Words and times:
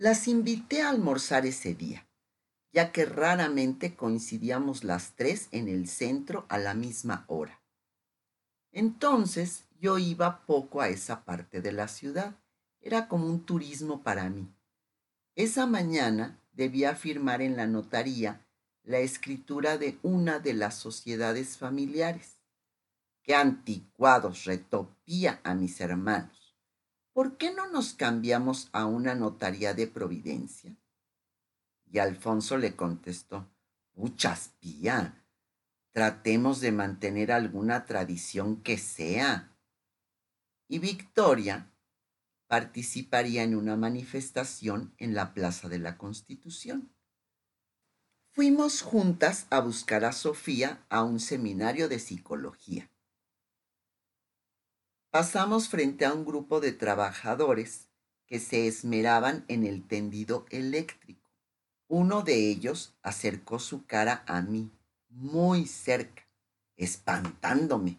Las 0.00 0.28
invité 0.28 0.80
a 0.80 0.88
almorzar 0.88 1.44
ese 1.44 1.74
día, 1.74 2.08
ya 2.72 2.90
que 2.90 3.04
raramente 3.04 3.96
coincidíamos 3.96 4.82
las 4.82 5.14
tres 5.14 5.48
en 5.50 5.68
el 5.68 5.88
centro 5.88 6.46
a 6.48 6.56
la 6.56 6.72
misma 6.72 7.26
hora. 7.28 7.60
Entonces 8.72 9.64
yo 9.78 9.98
iba 9.98 10.46
poco 10.46 10.80
a 10.80 10.88
esa 10.88 11.26
parte 11.26 11.60
de 11.60 11.72
la 11.72 11.86
ciudad. 11.86 12.34
Era 12.80 13.08
como 13.08 13.26
un 13.26 13.44
turismo 13.44 14.02
para 14.02 14.30
mí. 14.30 14.50
Esa 15.34 15.66
mañana 15.66 16.40
debía 16.52 16.96
firmar 16.96 17.42
en 17.42 17.58
la 17.58 17.66
notaría 17.66 18.46
la 18.82 19.00
escritura 19.00 19.76
de 19.76 19.98
una 20.02 20.38
de 20.38 20.54
las 20.54 20.76
sociedades 20.76 21.58
familiares. 21.58 22.40
Qué 23.22 23.34
anticuados 23.34 24.44
retopía 24.46 25.42
a 25.44 25.52
mis 25.52 25.78
hermanos. 25.78 26.39
¿Por 27.12 27.36
qué 27.36 27.52
no 27.52 27.68
nos 27.68 27.94
cambiamos 27.94 28.68
a 28.72 28.86
una 28.86 29.14
notaría 29.14 29.74
de 29.74 29.88
Providencia? 29.88 30.76
Y 31.90 31.98
Alfonso 31.98 32.56
le 32.56 32.76
contestó, 32.76 33.50
puchas 33.92 34.52
pía, 34.60 35.24
tratemos 35.92 36.60
de 36.60 36.70
mantener 36.70 37.32
alguna 37.32 37.84
tradición 37.84 38.62
que 38.62 38.78
sea. 38.78 39.56
Y 40.68 40.78
Victoria 40.78 41.72
participaría 42.46 43.42
en 43.42 43.56
una 43.56 43.76
manifestación 43.76 44.94
en 44.98 45.14
la 45.14 45.34
Plaza 45.34 45.68
de 45.68 45.80
la 45.80 45.98
Constitución. 45.98 46.94
Fuimos 48.32 48.82
juntas 48.82 49.48
a 49.50 49.58
buscar 49.58 50.04
a 50.04 50.12
Sofía 50.12 50.86
a 50.88 51.02
un 51.02 51.18
seminario 51.18 51.88
de 51.88 51.98
psicología. 51.98 52.88
Pasamos 55.10 55.68
frente 55.68 56.04
a 56.04 56.12
un 56.14 56.24
grupo 56.24 56.60
de 56.60 56.72
trabajadores 56.72 57.88
que 58.26 58.38
se 58.38 58.66
esmeraban 58.66 59.44
en 59.48 59.66
el 59.66 59.86
tendido 59.86 60.46
eléctrico. 60.50 61.30
Uno 61.88 62.22
de 62.22 62.48
ellos 62.48 62.94
acercó 63.02 63.58
su 63.58 63.86
cara 63.86 64.22
a 64.26 64.40
mí, 64.40 64.70
muy 65.08 65.66
cerca, 65.66 66.22
espantándome, 66.76 67.98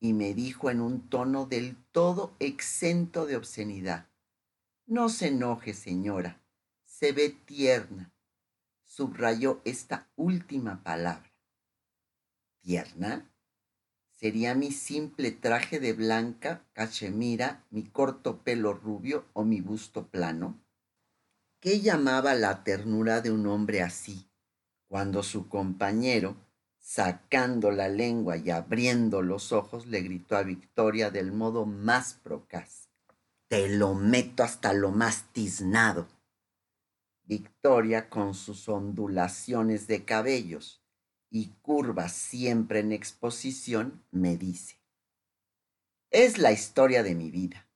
y 0.00 0.12
me 0.12 0.34
dijo 0.34 0.70
en 0.70 0.80
un 0.80 1.08
tono 1.08 1.46
del 1.46 1.76
todo 1.92 2.34
exento 2.40 3.26
de 3.26 3.36
obscenidad, 3.36 4.10
No 4.86 5.08
se 5.08 5.28
enoje, 5.28 5.72
señora, 5.72 6.42
se 6.84 7.12
ve 7.12 7.30
tierna 7.30 8.14
subrayó 8.94 9.60
esta 9.64 10.08
última 10.14 10.84
palabra. 10.84 11.32
¿Tierna? 12.60 13.28
¿Sería 14.24 14.54
mi 14.54 14.72
simple 14.72 15.32
traje 15.32 15.80
de 15.80 15.92
blanca 15.92 16.64
cachemira, 16.72 17.62
mi 17.70 17.82
corto 17.82 18.38
pelo 18.38 18.72
rubio 18.72 19.26
o 19.34 19.44
mi 19.44 19.60
busto 19.60 20.06
plano? 20.06 20.64
¿Qué 21.60 21.82
llamaba 21.82 22.32
la 22.34 22.64
ternura 22.64 23.20
de 23.20 23.30
un 23.30 23.46
hombre 23.46 23.82
así, 23.82 24.26
cuando 24.88 25.22
su 25.22 25.50
compañero, 25.50 26.36
sacando 26.78 27.70
la 27.70 27.90
lengua 27.90 28.38
y 28.38 28.48
abriendo 28.48 29.20
los 29.20 29.52
ojos, 29.52 29.88
le 29.88 30.00
gritó 30.00 30.38
a 30.38 30.42
Victoria 30.42 31.10
del 31.10 31.30
modo 31.30 31.66
más 31.66 32.14
procaz? 32.14 32.88
Te 33.48 33.68
lo 33.68 33.92
meto 33.92 34.42
hasta 34.42 34.72
lo 34.72 34.90
más 34.90 35.24
tiznado. 35.34 36.08
Victoria 37.24 38.08
con 38.08 38.32
sus 38.32 38.70
ondulaciones 38.70 39.86
de 39.86 40.06
cabellos 40.06 40.83
y 41.34 41.48
curvas 41.62 42.12
siempre 42.12 42.78
en 42.78 42.92
exposición, 42.92 44.04
me 44.12 44.36
dice, 44.36 44.78
es 46.10 46.38
la 46.38 46.52
historia 46.52 47.02
de 47.02 47.16
mi 47.16 47.32
vida. 47.32 47.66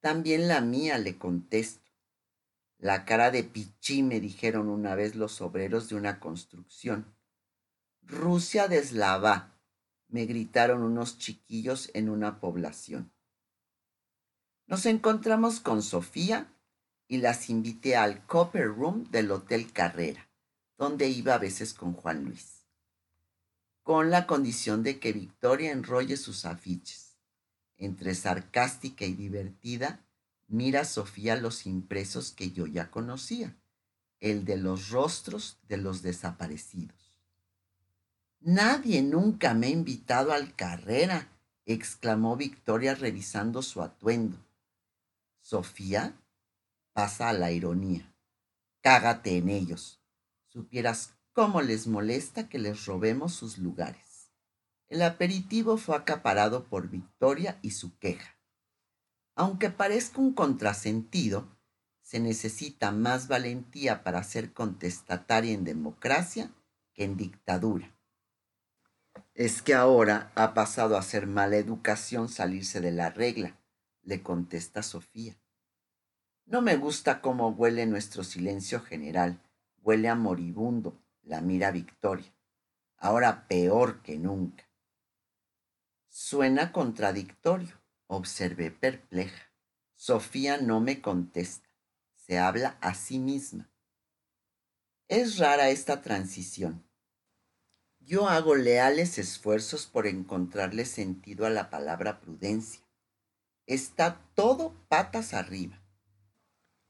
También 0.00 0.46
la 0.46 0.60
mía, 0.60 0.98
le 0.98 1.16
contesto. 1.16 1.90
La 2.76 3.06
cara 3.06 3.30
de 3.30 3.44
pichí, 3.44 4.02
me 4.02 4.20
dijeron 4.20 4.68
una 4.68 4.94
vez 4.94 5.14
los 5.14 5.40
obreros 5.40 5.88
de 5.88 5.94
una 5.94 6.20
construcción. 6.20 7.06
Rusia 8.02 8.68
deslava, 8.68 9.58
me 10.08 10.26
gritaron 10.26 10.82
unos 10.82 11.16
chiquillos 11.16 11.90
en 11.94 12.10
una 12.10 12.40
población. 12.40 13.10
Nos 14.66 14.84
encontramos 14.84 15.60
con 15.60 15.80
Sofía 15.80 16.52
y 17.08 17.16
las 17.16 17.48
invité 17.48 17.96
al 17.96 18.26
Copper 18.26 18.66
Room 18.66 19.10
del 19.10 19.30
Hotel 19.30 19.72
Carrera, 19.72 20.28
donde 20.76 21.08
iba 21.08 21.34
a 21.34 21.38
veces 21.38 21.74
con 21.74 21.94
Juan 21.94 22.24
Luis, 22.24 22.59
con 23.90 24.08
la 24.08 24.28
condición 24.28 24.84
de 24.84 25.00
que 25.00 25.12
Victoria 25.12 25.72
enrolle 25.72 26.16
sus 26.16 26.44
afiches. 26.44 27.16
Entre 27.76 28.14
sarcástica 28.14 29.04
y 29.04 29.14
divertida, 29.14 30.06
mira 30.46 30.84
Sofía 30.84 31.34
los 31.34 31.66
impresos 31.66 32.30
que 32.30 32.52
yo 32.52 32.68
ya 32.68 32.92
conocía, 32.92 33.56
el 34.20 34.44
de 34.44 34.58
los 34.58 34.90
rostros 34.90 35.58
de 35.66 35.76
los 35.76 36.02
desaparecidos. 36.02 37.18
Nadie 38.38 39.02
nunca 39.02 39.54
me 39.54 39.66
ha 39.66 39.70
invitado 39.70 40.32
al 40.32 40.54
carrera, 40.54 41.26
exclamó 41.66 42.36
Victoria 42.36 42.94
revisando 42.94 43.60
su 43.60 43.82
atuendo. 43.82 44.38
Sofía 45.40 46.14
pasa 46.92 47.30
a 47.30 47.32
la 47.32 47.50
ironía. 47.50 48.14
Cágate 48.82 49.36
en 49.36 49.48
ellos. 49.48 50.00
Supieras 50.46 51.16
cómo 51.32 51.62
les 51.62 51.86
molesta 51.86 52.48
que 52.48 52.58
les 52.58 52.86
robemos 52.86 53.32
sus 53.32 53.58
lugares. 53.58 54.30
El 54.88 55.02
aperitivo 55.02 55.76
fue 55.76 55.96
acaparado 55.96 56.64
por 56.64 56.88
Victoria 56.88 57.58
y 57.62 57.70
su 57.70 57.96
queja. 57.98 58.36
Aunque 59.36 59.70
parezca 59.70 60.20
un 60.20 60.34
contrasentido, 60.34 61.56
se 62.02 62.18
necesita 62.18 62.90
más 62.90 63.28
valentía 63.28 64.02
para 64.02 64.24
ser 64.24 64.52
contestataria 64.52 65.52
en 65.52 65.64
democracia 65.64 66.50
que 66.92 67.04
en 67.04 67.16
dictadura. 67.16 67.96
Es 69.34 69.62
que 69.62 69.74
ahora 69.74 70.32
ha 70.34 70.54
pasado 70.54 70.96
a 70.96 71.02
ser 71.02 71.28
mala 71.28 71.56
educación 71.56 72.28
salirse 72.28 72.80
de 72.80 72.90
la 72.90 73.10
regla, 73.10 73.60
le 74.02 74.22
contesta 74.22 74.82
Sofía. 74.82 75.36
No 76.46 76.62
me 76.62 76.76
gusta 76.76 77.20
cómo 77.20 77.50
huele 77.50 77.86
nuestro 77.86 78.24
silencio 78.24 78.80
general. 78.80 79.40
Huele 79.82 80.08
a 80.08 80.16
moribundo, 80.16 81.00
la 81.30 81.40
mira 81.40 81.70
Victoria. 81.70 82.34
Ahora 82.96 83.46
peor 83.46 84.02
que 84.02 84.18
nunca. 84.18 84.68
Suena 86.08 86.72
contradictorio, 86.72 87.80
observé 88.08 88.72
perpleja. 88.72 89.52
Sofía 89.94 90.58
no 90.58 90.80
me 90.80 91.00
contesta. 91.00 91.70
Se 92.14 92.38
habla 92.38 92.76
a 92.80 92.94
sí 92.94 93.20
misma. 93.20 93.70
Es 95.06 95.38
rara 95.38 95.70
esta 95.70 96.02
transición. 96.02 96.84
Yo 98.00 98.28
hago 98.28 98.56
leales 98.56 99.16
esfuerzos 99.16 99.86
por 99.86 100.08
encontrarle 100.08 100.84
sentido 100.84 101.46
a 101.46 101.50
la 101.50 101.70
palabra 101.70 102.20
prudencia. 102.20 102.82
Está 103.66 104.20
todo 104.34 104.74
patas 104.88 105.32
arriba 105.32 105.80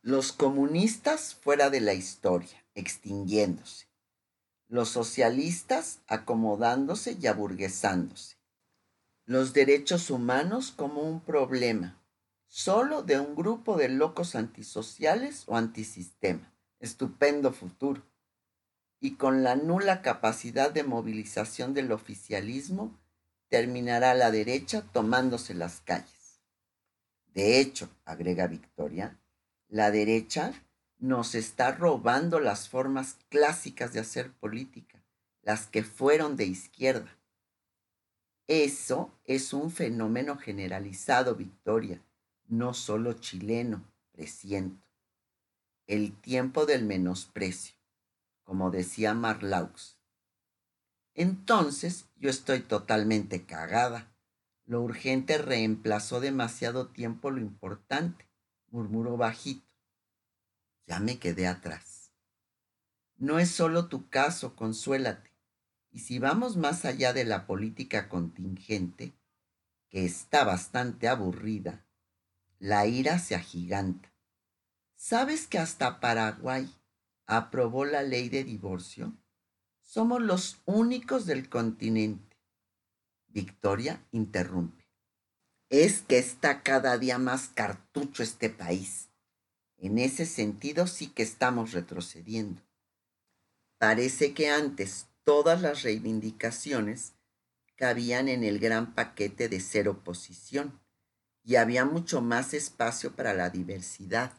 los 0.03 0.33
comunistas 0.33 1.35
fuera 1.35 1.69
de 1.69 1.81
la 1.83 1.93
historia, 1.93 2.65
extinguiéndose. 2.75 3.90
Los 4.71 4.91
socialistas 4.91 5.99
acomodándose 6.07 7.17
y 7.21 7.27
aburguesándose. 7.27 8.37
Los 9.25 9.53
derechos 9.53 10.11
humanos 10.11 10.71
como 10.71 11.03
un 11.03 11.19
problema, 11.19 12.01
solo 12.47 13.03
de 13.03 13.19
un 13.19 13.35
grupo 13.35 13.77
de 13.77 13.89
locos 13.89 14.37
antisociales 14.37 15.43
o 15.49 15.57
antisistema. 15.57 16.55
Estupendo 16.79 17.53
futuro. 17.53 18.05
Y 19.01 19.17
con 19.17 19.43
la 19.43 19.57
nula 19.57 20.03
capacidad 20.03 20.71
de 20.71 20.85
movilización 20.85 21.75
del 21.75 21.91
oficialismo, 21.91 22.97
terminará 23.49 24.15
la 24.15 24.31
derecha 24.31 24.83
tomándose 24.93 25.53
las 25.53 25.81
calles. 25.81 26.41
De 27.35 27.59
hecho, 27.59 27.89
agrega 28.05 28.47
Victoria, 28.47 29.19
la 29.67 29.91
derecha 29.91 30.53
nos 31.01 31.35
está 31.35 31.73
robando 31.73 32.41
las 32.41 32.69
formas 32.69 33.17
clásicas 33.31 33.93
de 33.93 34.01
hacer 34.01 34.33
política, 34.33 35.03
las 35.43 35.67
que 35.67 35.83
fueron 35.83 36.37
de 36.37 36.45
izquierda. 36.45 37.17
Eso 38.47 39.11
es 39.25 39.53
un 39.53 39.71
fenómeno 39.71 40.37
generalizado, 40.37 41.35
Victoria, 41.37 42.03
no 42.49 42.75
solo 42.75 43.15
chileno, 43.15 43.83
presiento. 44.13 44.87
El 45.87 46.13
tiempo 46.21 46.67
del 46.67 46.85
menosprecio, 46.85 47.75
como 48.45 48.71
decía 48.71 49.15
Marlaux. 49.15 49.97
Entonces 51.15 52.07
yo 52.17 52.29
estoy 52.29 52.61
totalmente 52.61 53.45
cagada. 53.47 54.13
Lo 54.67 54.83
urgente 54.83 55.39
reemplazó 55.39 56.21
demasiado 56.21 56.89
tiempo 56.89 57.31
lo 57.31 57.41
importante 57.41 58.29
murmuró 58.71 59.17
bajito. 59.17 59.70
Ya 60.91 60.99
me 60.99 61.21
quedé 61.21 61.47
atrás. 61.47 62.11
No 63.17 63.39
es 63.39 63.49
solo 63.53 63.87
tu 63.87 64.09
caso, 64.09 64.57
consuélate. 64.57 65.31
Y 65.93 66.01
si 66.01 66.19
vamos 66.19 66.57
más 66.57 66.85
allá 66.85 67.13
de 67.13 67.25
la 67.25 67.47
política 67.47 68.09
contingente, 68.09 69.15
que 69.89 70.05
está 70.05 70.43
bastante 70.43 71.07
aburrida, 71.07 71.87
la 72.59 72.89
ira 72.89 73.21
se 73.21 73.37
agiganta. 73.37 74.13
¿Sabes 74.97 75.47
que 75.47 75.61
hasta 75.61 76.01
Paraguay 76.01 76.69
aprobó 77.25 77.85
la 77.85 78.03
ley 78.03 78.29
de 78.29 78.43
divorcio? 78.43 79.17
Somos 79.83 80.21
los 80.21 80.61
únicos 80.65 81.25
del 81.25 81.49
continente. 81.49 82.37
Victoria 83.29 84.05
interrumpe. 84.11 84.89
Es 85.69 86.03
que 86.03 86.19
está 86.19 86.65
cada 86.65 86.99
día 86.99 87.19
más 87.19 87.47
cartucho 87.47 88.25
este 88.25 88.51
país. 88.51 89.10
En 89.83 89.99
ese 89.99 90.27
sentido 90.27 90.87
sí 90.87 91.07
que 91.07 91.23
estamos 91.23 91.73
retrocediendo. 91.73 92.61
Parece 93.79 94.35
que 94.35 94.51
antes 94.51 95.07
todas 95.25 95.63
las 95.63 95.83
reivindicaciones 95.83 97.15
cabían 97.77 98.29
en 98.29 98.45
el 98.45 98.59
gran 98.59 98.95
paquete 98.95 99.49
de 99.49 99.59
ser 99.59 99.89
oposición 99.89 100.79
y 101.43 101.57
había 101.57 101.87
mucho 101.87 102.21
más 102.21 102.53
espacio 102.53 103.17
para 103.17 103.33
la 103.33 103.49
diversidad. 103.49 104.35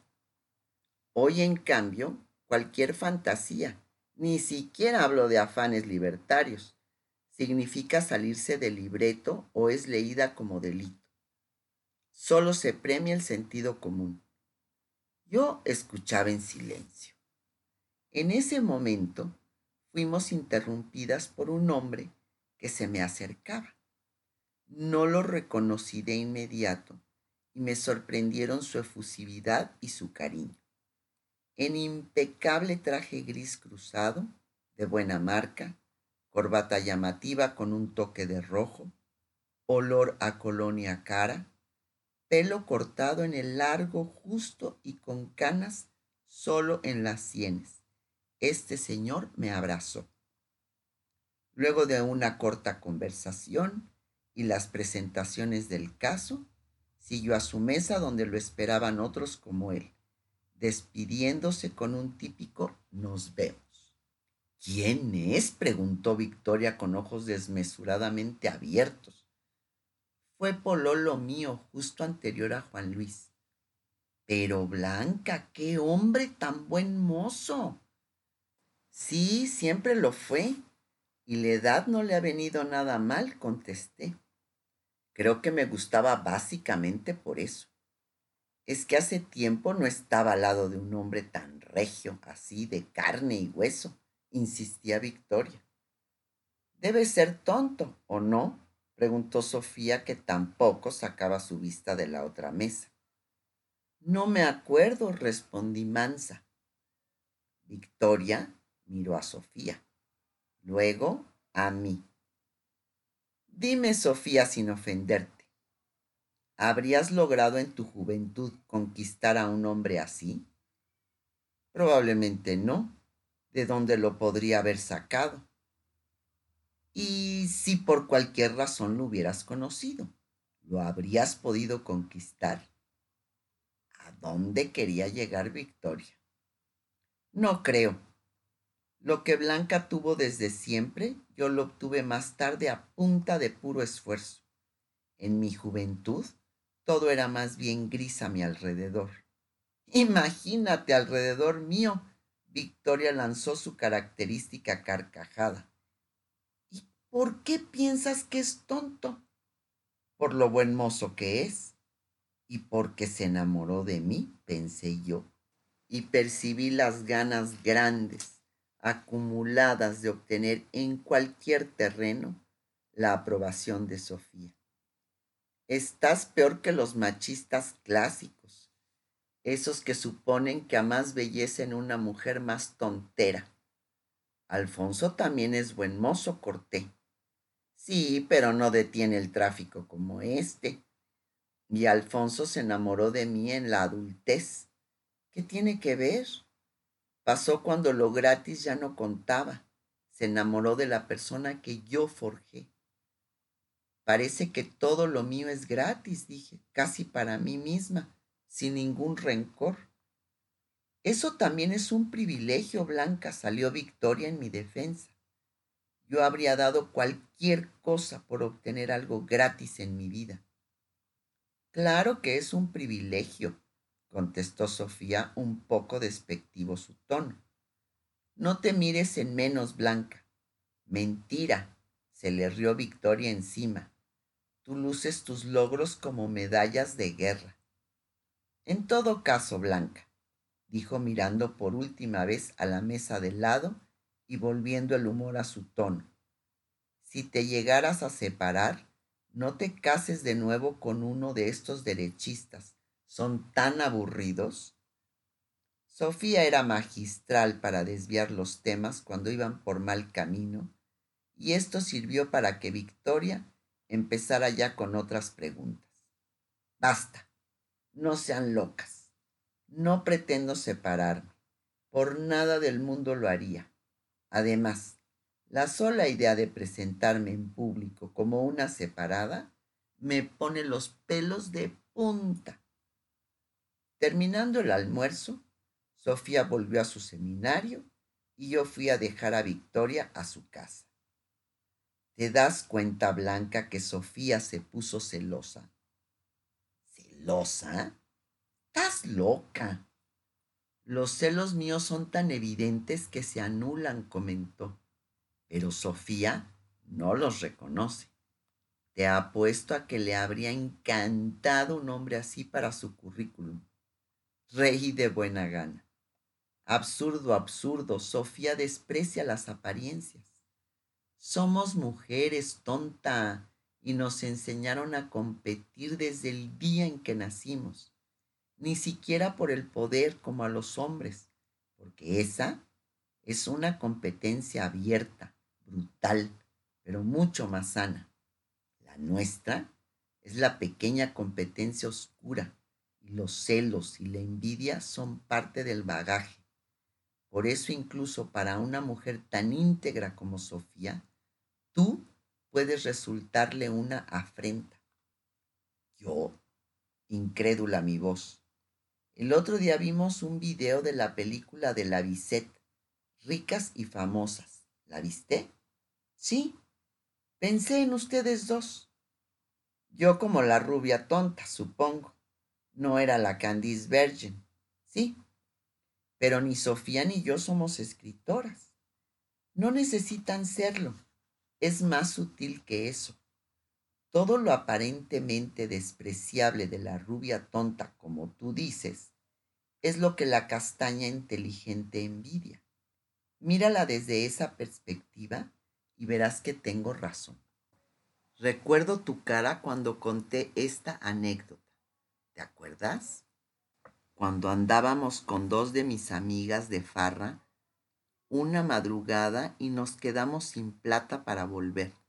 Hoy, 1.14 1.42
en 1.42 1.56
cambio, 1.56 2.20
cualquier 2.46 2.94
fantasía, 2.94 3.84
ni 4.14 4.38
siquiera 4.38 5.04
hablo 5.04 5.28
de 5.28 5.40
afanes 5.40 5.88
libertarios, 5.88 6.76
significa 7.32 8.02
salirse 8.02 8.60
del 8.60 8.76
libreto 8.76 9.50
o 9.54 9.72
es 9.72 9.88
leída 9.88 10.36
como 10.36 10.60
delito. 10.60 11.02
Solo 12.12 12.54
se 12.54 12.76
premia 12.76 13.16
el 13.16 13.24
sentido 13.24 13.80
común. 13.80 14.22
Yo 15.32 15.62
escuchaba 15.64 16.30
en 16.30 16.42
silencio. 16.42 17.16
En 18.12 18.32
ese 18.32 18.60
momento 18.60 19.34
fuimos 19.94 20.34
interrumpidas 20.34 21.30
por 21.30 21.50
un 21.50 21.72
hombre 21.72 22.12
que 22.58 22.68
se 22.68 22.90
me 22.90 23.02
acercaba. 23.02 23.74
No 24.68 25.06
lo 25.06 25.24
reconocí 25.24 26.02
de 26.02 26.16
inmediato 26.16 27.00
y 27.54 27.62
me 27.62 27.78
sorprendieron 27.78 28.62
su 28.62 28.78
efusividad 28.78 29.78
y 29.80 29.88
su 29.88 30.12
cariño. 30.12 30.58
En 31.56 31.78
impecable 31.78 32.76
traje 32.76 33.22
gris 33.22 33.56
cruzado, 33.56 34.28
de 34.76 34.86
buena 34.86 35.18
marca, 35.18 35.78
corbata 36.32 36.78
llamativa 36.78 37.56
con 37.56 37.72
un 37.72 37.96
toque 37.96 38.28
de 38.28 38.42
rojo, 38.42 38.92
olor 39.66 40.18
a 40.20 40.38
colonia 40.38 41.06
cara, 41.06 41.46
pelo 42.32 42.66
cortado 42.66 43.26
en 43.26 43.34
el 43.34 43.58
largo 43.58 44.06
justo 44.06 44.80
y 44.84 44.94
con 45.00 45.26
canas 45.32 45.90
solo 46.28 46.80
en 46.82 47.04
las 47.04 47.20
sienes. 47.20 47.84
Este 48.40 48.78
señor 48.78 49.30
me 49.36 49.52
abrazó. 49.52 50.08
Luego 51.56 51.86
de 51.88 52.02
una 52.02 52.38
corta 52.38 52.80
conversación 52.80 53.92
y 54.34 54.44
las 54.44 54.68
presentaciones 54.68 55.68
del 55.68 55.98
caso, 55.98 56.46
siguió 57.00 57.36
a 57.36 57.42
su 57.42 57.60
mesa 57.60 58.00
donde 58.00 58.26
lo 58.26 58.38
esperaban 58.38 59.02
otros 59.02 59.36
como 59.36 59.74
él, 59.74 59.92
despidiéndose 60.56 61.72
con 61.72 61.94
un 61.94 62.18
típico 62.18 62.80
nos 62.92 63.36
vemos. 63.36 63.94
¿Quién 64.64 65.14
es? 65.16 65.52
preguntó 65.52 66.16
Victoria 66.16 66.78
con 66.78 66.96
ojos 66.96 67.26
desmesuradamente 67.26 68.48
abiertos 68.48 69.21
fue 70.42 70.56
pololo 70.56 71.18
mío 71.18 71.68
justo 71.72 72.04
anterior 72.04 72.54
a 72.54 72.62
Juan 72.62 72.94
Luis. 72.94 73.30
Pero 74.26 74.66
Blanca, 74.66 75.52
qué 75.54 75.78
hombre 75.78 76.30
tan 76.30 76.68
buen 76.68 77.00
mozo. 77.00 77.80
Sí, 78.90 79.46
siempre 79.46 79.94
lo 79.94 80.12
fue. 80.12 80.56
Y 81.28 81.36
la 81.36 81.50
edad 81.50 81.86
no 81.86 82.02
le 82.02 82.16
ha 82.16 82.20
venido 82.22 82.64
nada 82.64 82.98
mal, 82.98 83.38
contesté. 83.38 84.16
Creo 85.14 85.44
que 85.44 85.52
me 85.52 85.66
gustaba 85.66 86.16
básicamente 86.16 87.14
por 87.14 87.40
eso. 87.40 87.68
Es 88.66 88.88
que 88.88 88.98
hace 88.98 89.20
tiempo 89.20 89.76
no 89.76 89.86
estaba 89.86 90.32
al 90.32 90.42
lado 90.42 90.70
de 90.70 90.78
un 90.78 90.92
hombre 90.96 91.22
tan 91.22 91.62
regio, 91.62 92.18
así 92.24 92.66
de 92.66 92.88
carne 92.88 93.36
y 93.36 93.52
hueso, 93.54 93.96
insistía 94.32 94.98
Victoria. 94.98 95.62
Debe 96.80 97.06
ser 97.06 97.38
tonto, 97.38 97.96
¿o 98.08 98.20
no? 98.20 98.71
Preguntó 99.02 99.42
Sofía, 99.42 100.06
que 100.06 100.14
tampoco 100.14 100.92
sacaba 100.92 101.40
su 101.40 101.58
vista 101.58 101.96
de 101.96 102.06
la 102.06 102.24
otra 102.24 102.52
mesa. 102.52 102.92
No 104.00 104.28
me 104.28 104.44
acuerdo, 104.44 105.12
respondí 105.12 105.86
mansa. 105.86 106.46
Victoria 107.64 108.54
miró 108.86 109.18
a 109.18 109.24
Sofía, 109.24 109.84
luego 110.62 111.26
a 111.52 111.72
mí. 111.72 112.08
Dime, 113.48 113.96
Sofía, 113.96 114.46
sin 114.46 114.70
ofenderte, 114.70 115.50
¿habrías 116.56 117.10
logrado 117.10 117.58
en 117.58 117.72
tu 117.72 117.86
juventud 117.86 118.54
conquistar 118.68 119.36
a 119.40 119.50
un 119.50 119.66
hombre 119.66 119.98
así? 119.98 120.46
Probablemente 121.72 122.56
no. 122.56 122.96
¿De 123.50 123.66
dónde 123.66 123.98
lo 123.98 124.20
podría 124.20 124.60
haber 124.60 124.78
sacado? 124.78 125.42
Y 126.94 127.31
si 127.52 127.76
por 127.76 128.08
cualquier 128.08 128.56
razón 128.56 128.98
lo 128.98 129.06
hubieras 129.06 129.44
conocido, 129.44 130.10
lo 130.64 130.82
habrías 130.82 131.36
podido 131.36 131.84
conquistar. 131.84 132.68
¿A 134.00 134.12
dónde 134.14 134.72
quería 134.72 135.08
llegar 135.08 135.52
Victoria? 135.52 136.18
No 137.32 137.64
creo. 137.64 138.00
Lo 139.00 139.24
que 139.24 139.36
Blanca 139.36 139.90
tuvo 139.90 140.16
desde 140.16 140.50
siempre, 140.50 141.16
yo 141.36 141.50
lo 141.50 141.64
obtuve 141.64 142.04
más 142.04 142.38
tarde 142.38 142.70
a 142.70 142.88
punta 142.94 143.40
de 143.40 143.50
puro 143.50 143.82
esfuerzo. 143.82 144.42
En 145.18 145.40
mi 145.40 145.54
juventud, 145.54 146.26
todo 146.84 147.10
era 147.10 147.28
más 147.28 147.58
bien 147.58 147.90
gris 147.90 148.22
a 148.22 148.30
mi 148.30 148.44
alrededor. 148.44 149.10
Imagínate 149.88 150.94
alrededor 150.94 151.62
mío. 151.62 152.02
Victoria 152.48 153.12
lanzó 153.12 153.56
su 153.56 153.76
característica 153.78 154.84
carcajada. 154.84 155.71
¿Por 157.12 157.44
qué 157.44 157.60
piensas 157.60 158.24
que 158.24 158.40
es 158.40 158.62
tonto? 158.66 159.22
Por 160.16 160.34
lo 160.34 160.50
buen 160.50 160.74
mozo 160.74 161.14
que 161.18 161.42
es. 161.42 161.76
Y 162.48 162.60
porque 162.60 163.06
se 163.06 163.26
enamoró 163.26 163.84
de 163.84 164.00
mí, 164.00 164.34
pensé 164.46 165.02
yo, 165.02 165.26
y 165.90 166.04
percibí 166.04 166.70
las 166.70 167.04
ganas 167.04 167.64
grandes, 167.64 168.40
acumuladas 168.80 170.02
de 170.02 170.08
obtener 170.08 170.66
en 170.72 170.96
cualquier 170.96 171.70
terreno 171.70 172.42
la 172.94 173.12
aprobación 173.12 173.88
de 173.88 174.00
Sofía. 174.00 174.56
Estás 175.68 176.26
peor 176.26 176.62
que 176.62 176.72
los 176.72 176.96
machistas 176.96 177.76
clásicos, 177.84 178.72
esos 179.44 179.82
que 179.82 179.96
suponen 179.96 180.66
que 180.66 180.78
a 180.78 180.84
más 180.84 181.14
belleza 181.14 181.64
en 181.64 181.74
una 181.74 181.98
mujer 181.98 182.40
más 182.40 182.78
tontera. 182.78 183.54
Alfonso 184.48 185.16
también 185.16 185.54
es 185.54 185.76
buen 185.76 186.00
mozo, 186.00 186.40
corté 186.40 186.90
Sí, 187.84 188.28
pero 188.30 188.54
no 188.54 188.70
detiene 188.70 189.18
el 189.18 189.32
tráfico 189.32 189.88
como 189.88 190.22
este. 190.22 190.84
Y 191.68 191.88
Alfonso 191.88 192.46
se 192.46 192.60
enamoró 192.60 193.10
de 193.10 193.26
mí 193.26 193.52
en 193.52 193.72
la 193.72 193.82
adultez. 193.82 194.68
¿Qué 195.32 195.42
tiene 195.42 195.80
que 195.80 195.96
ver? 195.96 196.28
Pasó 197.24 197.64
cuando 197.64 197.92
lo 197.92 198.12
gratis 198.12 198.64
ya 198.64 198.76
no 198.76 198.96
contaba. 198.96 199.66
Se 200.12 200.26
enamoró 200.26 200.76
de 200.76 200.86
la 200.86 201.08
persona 201.08 201.64
que 201.64 201.82
yo 201.82 202.08
forjé. 202.08 202.68
Parece 204.04 204.52
que 204.52 204.64
todo 204.64 205.08
lo 205.08 205.24
mío 205.24 205.50
es 205.50 205.68
gratis, 205.68 206.28
dije, 206.28 206.60
casi 206.74 207.04
para 207.04 207.40
mí 207.40 207.58
misma, 207.58 208.16
sin 208.48 208.76
ningún 208.76 209.18
rencor. 209.18 209.76
Eso 211.02 211.36
también 211.36 211.72
es 211.72 211.92
un 211.92 212.12
privilegio, 212.12 212.86
Blanca, 212.86 213.32
salió 213.32 213.72
Victoria 213.72 214.28
en 214.28 214.38
mi 214.38 214.50
defensa. 214.50 215.11
Yo 216.12 216.26
habría 216.26 216.58
dado 216.58 216.92
cualquier 216.92 217.72
cosa 217.82 218.28
por 218.28 218.44
obtener 218.44 218.92
algo 218.92 219.26
gratis 219.26 219.80
en 219.80 219.96
mi 219.96 220.10
vida. 220.10 220.44
Claro 221.72 222.22
que 222.22 222.36
es 222.36 222.54
un 222.54 222.74
privilegio, 222.74 223.58
contestó 224.10 224.68
Sofía 224.68 225.32
un 225.36 225.62
poco 225.62 226.02
despectivo 226.02 226.76
su 226.76 226.96
tono. 227.08 227.42
No 228.36 228.60
te 228.60 228.74
mires 228.74 229.18
en 229.18 229.36
menos, 229.36 229.78
Blanca. 229.78 230.26
Mentira, 230.86 231.78
se 232.12 232.30
le 232.30 232.50
rió 232.50 232.76
Victoria 232.76 233.30
encima. 233.30 233.94
Tú 234.64 234.76
luces 234.76 235.24
tus 235.24 235.46
logros 235.46 235.96
como 235.96 236.28
medallas 236.28 236.98
de 236.98 237.14
guerra. 237.14 237.56
En 238.66 238.86
todo 238.86 239.24
caso, 239.24 239.60
Blanca, 239.60 240.10
dijo 240.68 241.00
mirando 241.00 241.56
por 241.56 241.74
última 241.74 242.26
vez 242.26 242.54
a 242.58 242.66
la 242.66 242.82
mesa 242.82 243.22
del 243.22 243.40
lado 243.40 243.80
y 244.32 244.38
volviendo 244.38 244.96
el 244.96 245.08
humor 245.08 245.38
a 245.38 245.44
su 245.44 245.66
tono. 245.66 246.10
Si 247.04 247.22
te 247.22 247.48
llegaras 247.48 248.02
a 248.02 248.10
separar, 248.10 248.88
no 249.34 249.58
te 249.58 249.76
cases 249.76 250.24
de 250.24 250.36
nuevo 250.36 250.80
con 250.80 251.04
uno 251.04 251.34
de 251.34 251.50
estos 251.50 251.84
derechistas. 251.84 252.78
Son 253.08 253.52
tan 253.52 253.82
aburridos. 253.82 254.78
Sofía 255.90 256.46
era 256.46 256.64
magistral 256.64 257.60
para 257.60 257.84
desviar 257.84 258.32
los 258.32 258.62
temas 258.62 259.02
cuando 259.02 259.30
iban 259.30 259.66
por 259.66 259.82
mal 259.82 260.14
camino, 260.14 260.74
y 261.36 261.52
esto 261.52 261.82
sirvió 261.82 262.32
para 262.32 262.62
que 262.62 262.72
Victoria 262.72 263.52
empezara 263.90 264.48
ya 264.48 264.78
con 264.78 264.96
otras 264.96 265.30
preguntas. 265.32 265.84
Basta, 266.80 267.28
no 267.92 268.16
sean 268.16 268.54
locas. 268.54 269.12
No 269.68 270.06
pretendo 270.06 270.56
separarme. 270.56 271.34
Por 271.90 272.22
nada 272.22 272.62
del 272.62 272.80
mundo 272.80 273.16
lo 273.16 273.28
haría. 273.28 273.71
Además, 274.32 274.98
la 275.50 275.68
sola 275.68 276.08
idea 276.08 276.36
de 276.36 276.48
presentarme 276.48 277.32
en 277.32 277.54
público 277.54 278.14
como 278.14 278.44
una 278.44 278.70
separada 278.70 279.54
me 279.98 280.24
pone 280.24 280.64
los 280.64 280.90
pelos 281.06 281.52
de 281.52 281.78
punta. 281.94 282.62
Terminando 284.00 284.62
el 284.62 284.72
almuerzo, 284.72 285.44
Sofía 285.98 286.44
volvió 286.46 286.82
a 286.82 286.86
su 286.86 287.02
seminario 287.02 287.84
y 288.38 288.50
yo 288.50 288.66
fui 288.66 288.90
a 288.90 288.98
dejar 288.98 289.36
a 289.36 289.44
Victoria 289.44 290.10
a 290.16 290.24
su 290.24 290.50
casa. 290.50 290.88
¿Te 292.16 292.32
das 292.32 292.64
cuenta, 292.64 293.12
Blanca, 293.12 293.70
que 293.70 293.82
Sofía 293.82 294.40
se 294.40 294.62
puso 294.62 295.02
celosa? 295.02 295.70
¿Celosa? 296.94 298.00
Estás 298.68 299.06
loca. 299.06 299.86
Los 300.84 301.12
celos 301.12 301.54
míos 301.54 301.84
son 301.84 302.10
tan 302.10 302.32
evidentes 302.32 303.08
que 303.08 303.24
se 303.24 303.40
anulan, 303.40 304.04
comentó. 304.04 304.80
Pero 305.48 305.72
Sofía 305.72 306.52
no 306.86 307.16
los 307.16 307.42
reconoce. 307.42 308.10
Te 308.94 309.08
apuesto 309.08 309.76
a 309.76 309.88
que 309.88 310.00
le 310.00 310.16
habría 310.16 310.50
encantado 310.50 311.80
un 311.80 311.90
hombre 311.90 312.18
así 312.18 312.44
para 312.44 312.72
su 312.72 312.96
currículum. 312.96 313.62
Reí 314.50 314.92
de 314.92 315.08
buena 315.08 315.48
gana. 315.48 315.86
Absurdo, 316.66 317.34
absurdo, 317.34 318.00
Sofía 318.00 318.56
desprecia 318.56 319.24
las 319.24 319.50
apariencias. 319.50 320.36
Somos 321.18 321.76
mujeres, 321.76 322.62
tonta, 322.64 323.50
y 323.82 323.94
nos 323.94 324.24
enseñaron 324.24 324.96
a 324.96 325.10
competir 325.10 325.98
desde 325.98 326.30
el 326.30 326.58
día 326.58 326.86
en 326.86 327.00
que 327.00 327.16
nacimos 327.16 327.91
ni 328.62 328.76
siquiera 328.76 329.36
por 329.36 329.52
el 329.52 329.68
poder 329.68 330.18
como 330.18 330.44
a 330.44 330.50
los 330.50 330.78
hombres, 330.78 331.28
porque 331.78 332.22
esa 332.22 332.64
es 333.24 333.48
una 333.48 333.80
competencia 333.80 334.66
abierta, 334.66 335.34
brutal, 335.66 336.32
pero 336.84 337.04
mucho 337.04 337.48
más 337.48 337.72
sana. 337.72 338.08
La 338.86 338.98
nuestra 338.98 339.74
es 340.22 340.36
la 340.36 340.60
pequeña 340.60 341.16
competencia 341.16 341.90
oscura 341.90 342.56
y 343.00 343.10
los 343.10 343.34
celos 343.34 344.00
y 344.00 344.06
la 344.06 344.20
envidia 344.20 344.80
son 344.80 345.20
parte 345.20 345.64
del 345.64 345.82
bagaje. 345.82 346.46
Por 347.30 347.48
eso 347.48 347.72
incluso 347.72 348.30
para 348.30 348.60
una 348.60 348.80
mujer 348.80 349.22
tan 349.28 349.54
íntegra 349.54 350.16
como 350.16 350.38
Sofía, 350.38 351.04
tú 351.72 352.06
puedes 352.52 352.84
resultarle 352.84 353.70
una 353.70 354.00
afrenta. 354.00 354.80
Yo, 355.98 356.40
incrédula 357.08 357.82
mi 357.82 357.98
voz, 357.98 358.41
el 359.16 359.34
otro 359.34 359.58
día 359.58 359.78
vimos 359.78 360.24
un 360.24 360.40
video 360.40 360.82
de 360.82 360.94
la 360.94 361.16
película 361.16 361.74
de 361.74 361.86
la 361.86 362.02
Bisette, 362.02 362.52
Ricas 363.24 363.72
y 363.76 363.86
Famosas. 363.86 364.66
¿La 364.86 365.02
viste? 365.02 365.50
Sí. 366.16 366.56
Pensé 367.40 367.82
en 367.84 367.94
ustedes 367.94 368.48
dos. 368.48 368.90
Yo 369.90 370.20
como 370.20 370.42
la 370.42 370.60
rubia 370.60 371.08
tonta, 371.08 371.46
supongo. 371.46 372.16
No 372.74 373.00
era 373.00 373.18
la 373.18 373.38
Candice 373.38 373.88
Virgin. 373.88 374.44
Sí. 374.88 375.18
Pero 376.18 376.42
ni 376.42 376.56
Sofía 376.56 377.06
ni 377.06 377.22
yo 377.22 377.38
somos 377.38 377.80
escritoras. 377.80 378.74
No 379.54 379.72
necesitan 379.72 380.46
serlo. 380.46 380.96
Es 381.60 381.82
más 381.82 382.12
sutil 382.12 382.64
que 382.64 382.88
eso. 382.88 383.21
Todo 384.12 384.38
lo 384.38 384.52
aparentemente 384.52 385.68
despreciable 385.68 386.68
de 386.68 386.80
la 386.80 386.98
rubia 386.98 387.48
tonta, 387.48 387.94
como 387.98 388.30
tú 388.32 388.54
dices, 388.54 389.12
es 389.82 389.98
lo 389.98 390.16
que 390.16 390.26
la 390.26 390.48
castaña 390.48 391.08
inteligente 391.08 392.04
envidia. 392.04 392.62
Mírala 393.40 393.86
desde 393.86 394.26
esa 394.26 394.56
perspectiva 394.58 395.52
y 395.98 396.06
verás 396.06 396.42
que 396.42 396.54
tengo 396.54 396.94
razón. 396.94 397.40
Recuerdo 398.38 399.00
tu 399.00 399.24
cara 399.24 399.62
cuando 399.62 400.00
conté 400.00 400.52
esta 400.56 401.00
anécdota. 401.02 401.62
¿Te 402.34 402.42
acuerdas? 402.42 403.24
Cuando 404.14 404.50
andábamos 404.50 405.22
con 405.22 405.50
dos 405.50 405.74
de 405.74 405.84
mis 405.84 406.12
amigas 406.12 406.70
de 406.70 406.82
farra 406.82 407.42
una 408.32 408.64
madrugada 408.64 409.56
y 409.60 409.70
nos 409.70 409.98
quedamos 409.98 410.46
sin 410.46 410.72
plata 410.72 411.26
para 411.26 411.44
volver. 411.44 412.01